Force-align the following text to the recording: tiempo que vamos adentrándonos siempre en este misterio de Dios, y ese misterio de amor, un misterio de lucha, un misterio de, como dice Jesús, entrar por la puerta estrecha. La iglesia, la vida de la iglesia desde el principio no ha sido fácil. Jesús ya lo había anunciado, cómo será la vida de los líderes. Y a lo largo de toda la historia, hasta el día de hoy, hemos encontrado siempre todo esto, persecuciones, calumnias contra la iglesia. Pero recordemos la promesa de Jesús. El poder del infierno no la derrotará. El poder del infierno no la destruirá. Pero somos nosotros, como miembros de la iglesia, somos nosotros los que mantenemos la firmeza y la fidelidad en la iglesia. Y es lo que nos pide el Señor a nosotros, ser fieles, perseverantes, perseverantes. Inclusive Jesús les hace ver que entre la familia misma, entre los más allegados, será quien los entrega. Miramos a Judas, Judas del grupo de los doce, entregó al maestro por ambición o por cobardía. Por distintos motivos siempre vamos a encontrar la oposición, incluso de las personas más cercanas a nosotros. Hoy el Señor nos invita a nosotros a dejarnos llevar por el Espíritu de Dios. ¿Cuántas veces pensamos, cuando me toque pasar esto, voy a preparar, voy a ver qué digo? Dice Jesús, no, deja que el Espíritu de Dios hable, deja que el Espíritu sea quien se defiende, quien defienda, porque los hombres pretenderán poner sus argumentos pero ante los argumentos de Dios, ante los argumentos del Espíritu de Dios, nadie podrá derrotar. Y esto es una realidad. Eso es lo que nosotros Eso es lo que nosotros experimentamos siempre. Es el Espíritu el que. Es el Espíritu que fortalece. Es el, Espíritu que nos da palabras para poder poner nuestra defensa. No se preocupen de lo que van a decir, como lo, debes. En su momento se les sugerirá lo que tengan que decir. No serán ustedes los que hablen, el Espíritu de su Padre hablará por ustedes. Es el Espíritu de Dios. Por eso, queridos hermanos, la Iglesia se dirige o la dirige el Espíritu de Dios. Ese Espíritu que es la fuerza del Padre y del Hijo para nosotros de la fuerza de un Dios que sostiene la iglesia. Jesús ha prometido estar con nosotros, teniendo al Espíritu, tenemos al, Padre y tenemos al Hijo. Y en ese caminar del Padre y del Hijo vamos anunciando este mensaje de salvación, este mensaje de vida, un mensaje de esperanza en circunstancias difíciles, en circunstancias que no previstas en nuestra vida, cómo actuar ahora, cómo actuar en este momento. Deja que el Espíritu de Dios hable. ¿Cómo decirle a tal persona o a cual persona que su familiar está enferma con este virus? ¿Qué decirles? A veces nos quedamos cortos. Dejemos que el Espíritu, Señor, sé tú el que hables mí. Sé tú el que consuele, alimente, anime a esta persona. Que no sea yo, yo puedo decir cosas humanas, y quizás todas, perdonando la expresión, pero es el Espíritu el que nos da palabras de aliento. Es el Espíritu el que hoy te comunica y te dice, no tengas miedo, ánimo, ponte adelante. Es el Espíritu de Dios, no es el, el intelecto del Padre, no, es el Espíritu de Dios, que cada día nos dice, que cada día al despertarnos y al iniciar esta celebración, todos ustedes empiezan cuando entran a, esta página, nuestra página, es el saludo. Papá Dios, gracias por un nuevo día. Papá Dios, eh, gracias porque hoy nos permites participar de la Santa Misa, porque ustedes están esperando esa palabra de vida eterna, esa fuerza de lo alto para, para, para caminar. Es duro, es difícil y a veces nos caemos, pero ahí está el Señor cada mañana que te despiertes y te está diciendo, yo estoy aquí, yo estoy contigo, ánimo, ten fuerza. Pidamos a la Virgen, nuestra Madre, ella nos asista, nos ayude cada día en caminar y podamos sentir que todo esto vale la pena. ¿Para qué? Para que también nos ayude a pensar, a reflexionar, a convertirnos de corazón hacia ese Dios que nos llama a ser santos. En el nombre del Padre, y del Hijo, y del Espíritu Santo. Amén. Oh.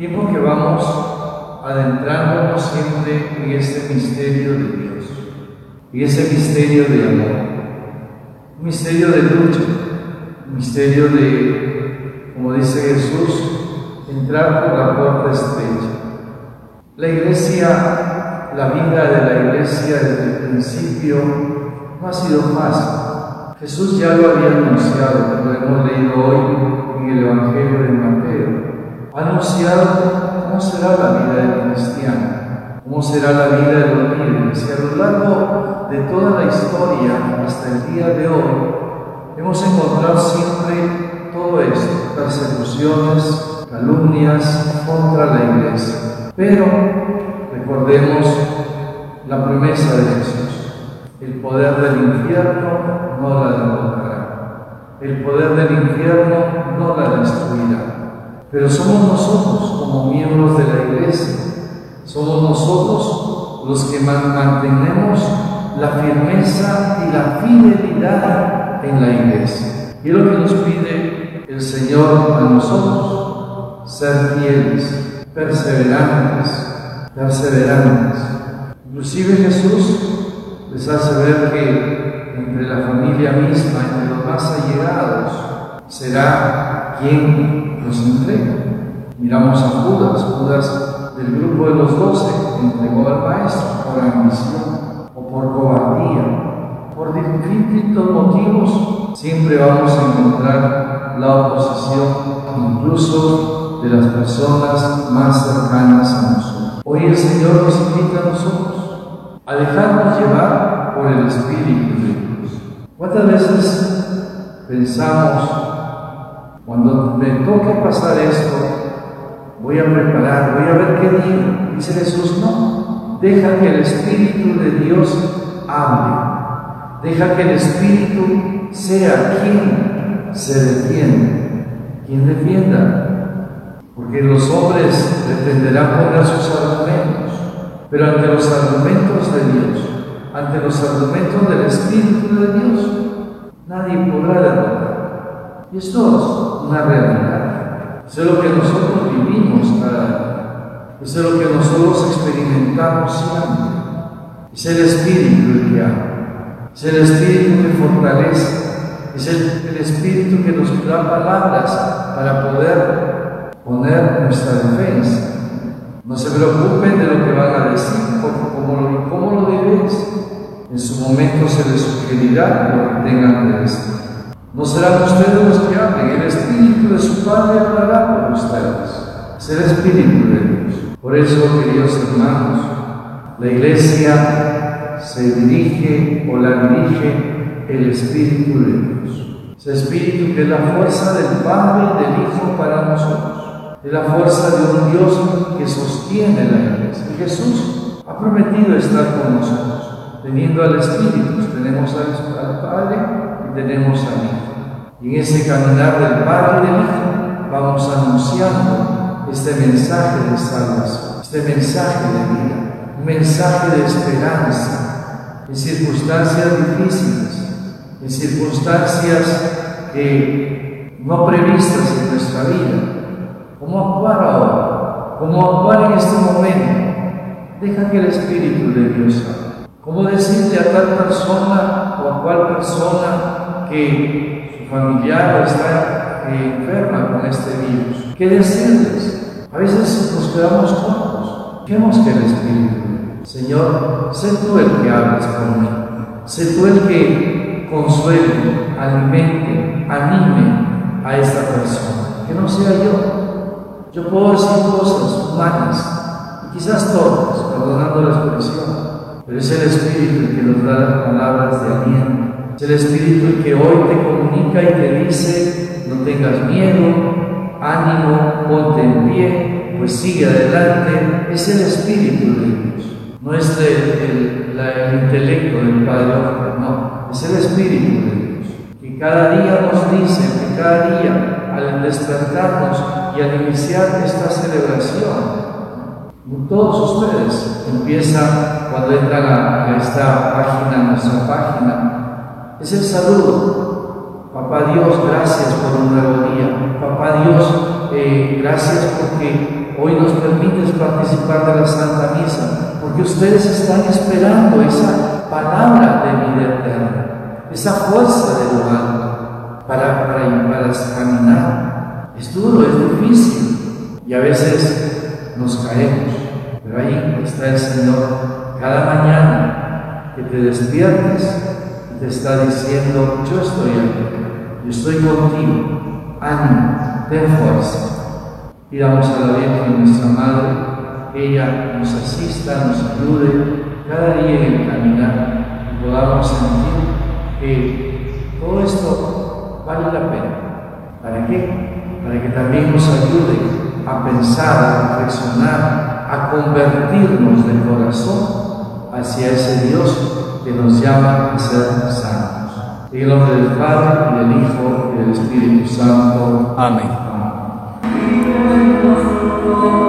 tiempo 0.00 0.32
que 0.32 0.38
vamos 0.38 0.82
adentrándonos 1.62 2.62
siempre 2.62 3.36
en 3.36 3.52
este 3.52 3.94
misterio 3.94 4.52
de 4.52 4.58
Dios, 4.58 5.04
y 5.92 6.04
ese 6.04 6.34
misterio 6.34 6.84
de 6.84 7.06
amor, 7.06 7.36
un 8.58 8.64
misterio 8.64 9.08
de 9.08 9.22
lucha, 9.24 9.60
un 10.48 10.56
misterio 10.56 11.10
de, 11.10 12.32
como 12.34 12.54
dice 12.54 12.94
Jesús, 12.94 14.06
entrar 14.08 14.64
por 14.64 14.78
la 14.78 14.96
puerta 14.96 15.32
estrecha. 15.32 15.90
La 16.96 17.08
iglesia, 17.08 18.52
la 18.56 18.70
vida 18.70 19.04
de 19.04 19.34
la 19.34 19.50
iglesia 19.50 19.96
desde 19.96 20.24
el 20.24 20.48
principio 20.48 21.16
no 22.00 22.08
ha 22.08 22.12
sido 22.14 22.40
fácil. 22.40 23.58
Jesús 23.60 23.98
ya 23.98 24.16
lo 24.16 24.30
había 24.30 24.46
anunciado, 24.46 25.44
cómo 32.90 33.00
será 33.00 33.30
la 33.32 33.46
vida 33.56 33.86
de 33.86 33.94
los 33.94 34.18
líderes. 34.18 34.68
Y 34.68 34.72
a 34.72 34.84
lo 34.84 34.96
largo 34.96 35.88
de 35.90 35.98
toda 36.10 36.40
la 36.40 36.48
historia, 36.48 37.44
hasta 37.46 37.68
el 37.68 37.94
día 37.94 38.08
de 38.08 38.26
hoy, 38.26 38.74
hemos 39.36 39.64
encontrado 39.64 40.18
siempre 40.18 41.30
todo 41.32 41.60
esto, 41.60 42.14
persecuciones, 42.16 43.64
calumnias 43.70 44.84
contra 44.86 45.26
la 45.26 45.44
iglesia. 45.44 46.32
Pero 46.34 46.66
recordemos 47.52 48.26
la 49.28 49.44
promesa 49.44 49.96
de 49.96 50.02
Jesús. 50.02 50.74
El 51.20 51.40
poder 51.40 51.76
del 51.76 52.02
infierno 52.02 53.18
no 53.20 53.44
la 53.44 53.50
derrotará. 53.52 54.96
El 55.00 55.22
poder 55.22 55.54
del 55.54 55.82
infierno 55.82 56.36
no 56.76 56.96
la 56.96 57.20
destruirá. 57.20 58.46
Pero 58.50 58.68
somos 58.68 59.12
nosotros, 59.12 59.80
como 59.80 60.12
miembros 60.12 60.58
de 60.58 60.64
la 60.64 60.92
iglesia, 60.92 61.49
somos 62.12 62.42
nosotros 62.42 63.68
los 63.68 63.84
que 63.84 64.00
mantenemos 64.00 65.20
la 65.78 65.88
firmeza 65.90 67.06
y 67.06 67.12
la 67.12 67.38
fidelidad 67.40 68.84
en 68.84 69.00
la 69.00 69.12
iglesia. 69.12 69.94
Y 70.02 70.08
es 70.08 70.14
lo 70.14 70.28
que 70.28 70.38
nos 70.38 70.52
pide 70.54 71.44
el 71.48 71.60
Señor 71.60 72.36
a 72.36 72.40
nosotros, 72.50 73.88
ser 73.88 74.38
fieles, 74.38 75.24
perseverantes, 75.32 77.10
perseverantes. 77.14 78.20
Inclusive 78.88 79.36
Jesús 79.44 80.00
les 80.72 80.88
hace 80.88 81.14
ver 81.14 81.52
que 81.52 82.34
entre 82.38 82.62
la 82.64 82.88
familia 82.88 83.32
misma, 83.32 83.80
entre 83.88 84.16
los 84.16 84.26
más 84.26 84.52
allegados, 84.52 85.32
será 85.86 86.96
quien 87.00 87.84
los 87.86 87.98
entrega. 87.98 88.56
Miramos 89.16 89.62
a 89.62 89.68
Judas, 89.68 90.22
Judas 90.22 90.99
del 91.20 91.38
grupo 91.38 91.66
de 91.66 91.74
los 91.74 91.98
doce, 91.98 92.32
entregó 92.62 93.06
al 93.08 93.28
maestro 93.28 93.84
por 93.84 94.02
ambición 94.02 95.08
o 95.14 95.28
por 95.28 95.52
cobardía. 95.52 96.92
Por 96.96 97.12
distintos 97.14 98.10
motivos 98.10 99.18
siempre 99.18 99.58
vamos 99.58 99.92
a 99.92 100.18
encontrar 100.18 101.16
la 101.18 101.46
oposición, 101.46 102.06
incluso 102.56 103.80
de 103.82 103.88
las 103.90 104.06
personas 104.06 105.10
más 105.10 105.46
cercanas 105.46 106.14
a 106.14 106.32
nosotros. 106.32 106.82
Hoy 106.84 107.04
el 107.04 107.16
Señor 107.16 107.64
nos 107.64 107.76
invita 107.76 108.20
a 108.20 108.30
nosotros 108.30 109.40
a 109.46 109.54
dejarnos 109.54 110.18
llevar 110.18 110.94
por 110.94 111.06
el 111.06 111.26
Espíritu 111.26 112.00
de 112.00 112.08
Dios. 112.08 112.52
¿Cuántas 112.96 113.26
veces 113.26 114.64
pensamos, 114.68 115.50
cuando 116.64 117.16
me 117.18 117.30
toque 117.44 117.80
pasar 117.82 118.18
esto, 118.18 118.79
voy 119.62 119.78
a 119.78 119.84
preparar, 119.84 120.54
voy 120.54 120.68
a 120.68 120.78
ver 120.78 121.00
qué 121.00 121.08
digo? 121.08 121.74
Dice 121.76 121.92
Jesús, 121.92 122.38
no, 122.40 123.18
deja 123.20 123.58
que 123.58 123.74
el 123.74 123.80
Espíritu 123.80 124.60
de 124.60 124.70
Dios 124.84 125.64
hable, 125.68 127.08
deja 127.10 127.36
que 127.36 127.42
el 127.42 127.50
Espíritu 127.50 128.68
sea 128.72 129.38
quien 129.42 130.30
se 130.32 130.64
defiende, 130.64 131.66
quien 132.06 132.26
defienda, 132.26 133.80
porque 133.94 134.22
los 134.22 134.50
hombres 134.50 135.24
pretenderán 135.26 136.04
poner 136.04 136.24
sus 136.26 136.56
argumentos 136.56 137.20
pero 137.90 138.06
ante 138.06 138.26
los 138.28 138.52
argumentos 138.52 139.34
de 139.34 139.52
Dios, 139.52 139.88
ante 140.32 140.60
los 140.60 140.88
argumentos 140.88 141.48
del 141.48 141.66
Espíritu 141.66 142.36
de 142.36 142.52
Dios, 142.52 142.90
nadie 143.66 144.12
podrá 144.12 144.40
derrotar. 144.40 145.68
Y 145.72 145.78
esto 145.78 145.98
es 145.98 146.68
una 146.68 146.82
realidad. 146.82 148.04
Eso 148.06 148.22
es 148.22 148.30
lo 148.30 148.40
que 148.40 148.48
nosotros 148.48 149.09
Eso 151.02 151.20
es 151.20 151.32
lo 151.32 151.38
que 151.38 151.54
nosotros 151.54 152.14
experimentamos 152.14 153.10
siempre. 153.10 153.80
Es 154.52 154.66
el 154.66 154.84
Espíritu 154.84 155.50
el 155.50 155.74
que. 155.74 155.84
Es 156.74 156.84
el 156.84 157.02
Espíritu 157.02 157.62
que 157.62 157.82
fortalece. 157.82 158.70
Es 159.16 159.26
el, 159.28 159.76
Espíritu 159.80 160.44
que 160.44 160.52
nos 160.52 160.86
da 160.86 161.08
palabras 161.08 161.70
para 162.14 162.52
poder 162.52 163.50
poner 163.64 164.20
nuestra 164.22 164.52
defensa. 164.52 165.30
No 166.04 166.18
se 166.18 166.30
preocupen 166.32 166.98
de 166.98 167.06
lo 167.06 167.24
que 167.24 167.32
van 167.32 167.62
a 167.62 167.70
decir, 167.70 168.20
como 168.20 169.30
lo, 169.30 169.46
debes. 169.46 170.06
En 170.70 170.78
su 170.78 171.00
momento 171.00 171.48
se 171.48 171.70
les 171.70 171.80
sugerirá 171.80 172.74
lo 172.76 173.04
que 173.04 173.10
tengan 173.10 173.52
que 173.52 173.58
decir. 173.60 173.94
No 174.52 174.64
serán 174.66 175.02
ustedes 175.02 175.48
los 175.48 175.58
que 175.60 175.80
hablen, 175.80 176.20
el 176.20 176.28
Espíritu 176.28 176.92
de 176.92 176.98
su 176.98 177.24
Padre 177.24 177.60
hablará 177.60 178.28
por 178.28 178.32
ustedes. 178.32 178.99
Es 179.40 179.48
el 179.48 179.62
Espíritu 179.62 180.28
de 180.28 180.38
Dios. 180.38 180.74
Por 181.00 181.16
eso, 181.16 181.62
queridos 181.64 181.98
hermanos, 181.98 182.60
la 183.38 183.46
Iglesia 183.46 184.98
se 185.00 185.34
dirige 185.34 186.30
o 186.30 186.36
la 186.36 186.68
dirige 186.68 187.64
el 187.70 187.90
Espíritu 187.90 188.60
de 188.60 188.72
Dios. 188.72 189.56
Ese 189.56 189.72
Espíritu 189.72 190.34
que 190.34 190.42
es 190.42 190.48
la 190.50 190.58
fuerza 190.58 191.14
del 191.14 191.38
Padre 191.42 191.84
y 191.84 192.02
del 192.02 192.22
Hijo 192.22 192.54
para 192.58 192.90
nosotros 192.90 193.78
de 193.82 193.90
la 193.90 194.02
fuerza 194.02 194.58
de 194.58 194.78
un 194.78 194.92
Dios 194.92 195.18
que 195.56 195.66
sostiene 195.66 196.44
la 196.44 196.76
iglesia. 196.76 197.06
Jesús 197.18 198.02
ha 198.06 198.18
prometido 198.18 198.76
estar 198.76 199.22
con 199.22 199.36
nosotros, 199.36 200.20
teniendo 200.22 200.62
al 200.62 200.78
Espíritu, 200.78 201.42
tenemos 201.54 201.94
al, 201.94 202.60
Padre 202.60 202.96
y 203.50 203.54
tenemos 203.54 204.00
al 204.00 204.22
Hijo. 204.22 205.00
Y 205.00 205.14
en 205.14 205.20
ese 205.22 205.48
caminar 205.48 205.98
del 205.98 206.24
Padre 206.24 206.58
y 206.58 206.66
del 206.66 206.82
Hijo 206.82 207.50
vamos 207.50 207.90
anunciando 207.96 208.99
este 209.32 209.54
mensaje 209.54 210.30
de 210.30 210.38
salvación, 210.38 211.20
este 211.22 211.42
mensaje 211.42 212.04
de 212.06 212.18
vida, 212.34 212.96
un 212.98 213.04
mensaje 213.04 213.76
de 213.76 213.86
esperanza 213.86 215.44
en 215.48 215.56
circunstancias 215.56 216.48
difíciles, 216.58 217.48
en 218.02 218.10
circunstancias 218.10 219.90
que 219.92 220.98
no 221.04 221.26
previstas 221.26 221.96
en 221.98 222.10
nuestra 222.10 222.44
vida, 222.44 222.78
cómo 223.58 223.94
actuar 223.94 224.22
ahora, 224.24 225.16
cómo 225.18 225.58
actuar 225.58 225.92
en 225.92 225.98
este 225.98 226.16
momento. 226.18 226.80
Deja 227.60 227.90
que 227.90 227.98
el 227.98 228.06
Espíritu 228.06 228.72
de 228.72 228.88
Dios 228.88 229.22
hable. 229.26 229.68
¿Cómo 229.82 230.04
decirle 230.04 230.58
a 230.60 230.72
tal 230.72 230.86
persona 230.96 232.00
o 232.02 232.08
a 232.08 232.22
cual 232.22 232.56
persona 232.56 233.66
que 233.68 234.56
su 234.58 234.74
familiar 234.74 235.44
está 235.46 236.24
enferma 236.28 237.08
con 237.08 237.26
este 237.26 237.50
virus? 237.58 238.14
¿Qué 238.16 238.28
decirles? 238.28 239.09
A 239.52 239.58
veces 239.58 240.12
nos 240.14 240.28
quedamos 240.28 240.72
cortos. 240.72 241.64
Dejemos 241.66 241.98
que 241.98 242.10
el 242.12 242.22
Espíritu, 242.22 243.24
Señor, 243.24 244.10
sé 244.12 244.28
tú 244.36 244.56
el 244.58 244.82
que 244.82 244.90
hables 244.90 245.26
mí. 245.60 245.68
Sé 246.24 246.54
tú 246.54 246.66
el 246.66 246.86
que 246.86 247.68
consuele, 247.68 248.76
alimente, 248.78 249.86
anime 249.90 251.02
a 251.04 251.16
esta 251.16 251.40
persona. 251.52 252.26
Que 252.28 252.34
no 252.34 252.48
sea 252.48 252.70
yo, 252.84 253.90
yo 253.92 254.08
puedo 254.08 254.32
decir 254.32 254.48
cosas 254.70 255.32
humanas, 255.32 256.46
y 256.46 256.56
quizás 256.56 256.92
todas, 256.92 257.40
perdonando 257.52 258.02
la 258.02 258.16
expresión, 258.16 259.22
pero 259.26 259.38
es 259.38 259.50
el 259.50 259.68
Espíritu 259.68 260.20
el 260.20 260.36
que 260.36 260.42
nos 260.42 260.64
da 260.64 261.06
palabras 261.06 261.62
de 261.62 261.74
aliento. 261.74 262.54
Es 262.56 262.62
el 262.62 262.70
Espíritu 262.70 263.26
el 263.26 263.42
que 263.42 263.54
hoy 263.54 263.88
te 263.88 264.02
comunica 264.04 264.62
y 264.62 264.74
te 264.74 265.04
dice, 265.04 265.86
no 265.88 266.04
tengas 266.04 266.46
miedo, 266.48 267.20
ánimo, 267.60 268.44
ponte 268.48 268.69
adelante. 270.24 271.32
Es 271.32 271.48
el 271.48 271.60
Espíritu 271.62 272.40
de 272.40 272.46
Dios, 272.46 272.84
no 273.20 273.34
es 273.34 273.58
el, 273.58 274.58
el 274.58 275.04
intelecto 275.04 275.58
del 275.58 275.86
Padre, 275.86 276.58
no, 276.58 277.08
es 277.10 277.22
el 277.22 277.36
Espíritu 277.36 277.84
de 277.84 278.26
Dios, 278.26 278.46
que 278.80 278.98
cada 278.98 279.30
día 279.30 279.70
nos 279.72 280.00
dice, 280.00 280.22
que 280.40 280.60
cada 280.60 281.00
día 281.00 281.40
al 281.54 281.82
despertarnos 281.82 282.82
y 283.16 283.20
al 283.20 283.42
iniciar 283.42 284.02
esta 284.04 284.28
celebración, 284.30 285.50
todos 286.48 287.02
ustedes 287.02 287.66
empiezan 287.72 288.68
cuando 288.70 288.92
entran 288.98 289.24
a, 289.24 289.76
esta 289.76 290.32
página, 290.32 290.90
nuestra 290.90 291.26
página, 291.26 292.56
es 292.60 292.72
el 292.72 292.82
saludo. 292.84 294.30
Papá 294.32 294.72
Dios, 294.72 294.96
gracias 295.08 295.54
por 295.54 295.80
un 295.80 295.94
nuevo 295.94 296.34
día. 296.34 296.78
Papá 296.80 297.24
Dios, 297.24 297.90
eh, 297.92 298.38
gracias 298.42 298.94
porque 299.00 299.59
hoy 299.82 299.94
nos 299.94 300.12
permites 300.12 300.72
participar 300.72 301.46
de 301.46 301.60
la 301.60 301.66
Santa 301.66 302.20
Misa, 302.20 302.80
porque 302.82 303.02
ustedes 303.02 303.46
están 303.46 303.80
esperando 303.88 304.60
esa 304.62 305.28
palabra 305.30 306.02
de 306.04 306.42
vida 306.42 306.54
eterna, 306.56 307.06
esa 307.50 307.72
fuerza 307.72 308.38
de 308.38 308.58
lo 308.58 308.70
alto 308.70 309.64
para, 309.66 310.06
para, 310.06 310.48
para 310.48 310.72
caminar. 310.96 312.12
Es 312.18 312.34
duro, 312.34 312.66
es 312.66 313.00
difícil 313.00 314.00
y 314.06 314.12
a 314.12 314.18
veces 314.18 315.34
nos 315.38 315.56
caemos, 315.66 316.14
pero 316.62 316.78
ahí 316.78 317.22
está 317.24 317.48
el 317.48 317.58
Señor 317.58 318.58
cada 318.60 318.84
mañana 318.84 320.12
que 320.14 320.22
te 320.24 320.36
despiertes 320.42 321.38
y 321.96 322.00
te 322.00 322.08
está 322.08 322.44
diciendo, 322.44 323.24
yo 323.30 323.40
estoy 323.40 323.70
aquí, 323.70 324.64
yo 324.64 324.70
estoy 324.70 324.96
contigo, 324.96 326.18
ánimo, 326.20 327.06
ten 327.08 327.26
fuerza. 327.38 327.99
Pidamos 328.70 329.04
a 329.04 329.26
la 329.26 329.32
Virgen, 329.32 329.84
nuestra 329.84 330.10
Madre, 330.10 330.48
ella 331.16 331.74
nos 331.76 331.92
asista, 331.92 332.66
nos 332.66 332.78
ayude 332.78 333.64
cada 333.88 334.22
día 334.22 334.46
en 334.46 334.70
caminar 334.70 335.72
y 335.72 335.84
podamos 335.84 336.28
sentir 336.28 337.40
que 337.40 338.38
todo 338.40 338.62
esto 338.62 339.64
vale 339.66 339.86
la 339.86 340.08
pena. 340.12 341.00
¿Para 341.02 341.26
qué? 341.26 342.00
Para 342.04 342.22
que 342.22 342.28
también 342.28 342.72
nos 342.72 342.88
ayude 342.88 343.82
a 343.84 344.04
pensar, 344.04 344.64
a 344.64 344.98
reflexionar, 344.98 346.06
a 346.08 346.30
convertirnos 346.30 347.44
de 347.44 347.68
corazón 347.68 348.92
hacia 348.94 349.32
ese 349.32 349.66
Dios 349.66 350.42
que 350.44 350.52
nos 350.52 350.80
llama 350.80 351.32
a 351.34 351.38
ser 351.40 351.90
santos. 351.90 352.88
En 352.92 353.02
el 353.02 353.08
nombre 353.08 353.34
del 353.34 353.46
Padre, 353.46 354.14
y 354.14 354.18
del 354.18 354.42
Hijo, 354.42 354.92
y 354.94 354.98
del 355.00 355.10
Espíritu 355.10 355.68
Santo. 355.68 356.54
Amén. 356.56 357.10
Oh. 359.42 359.79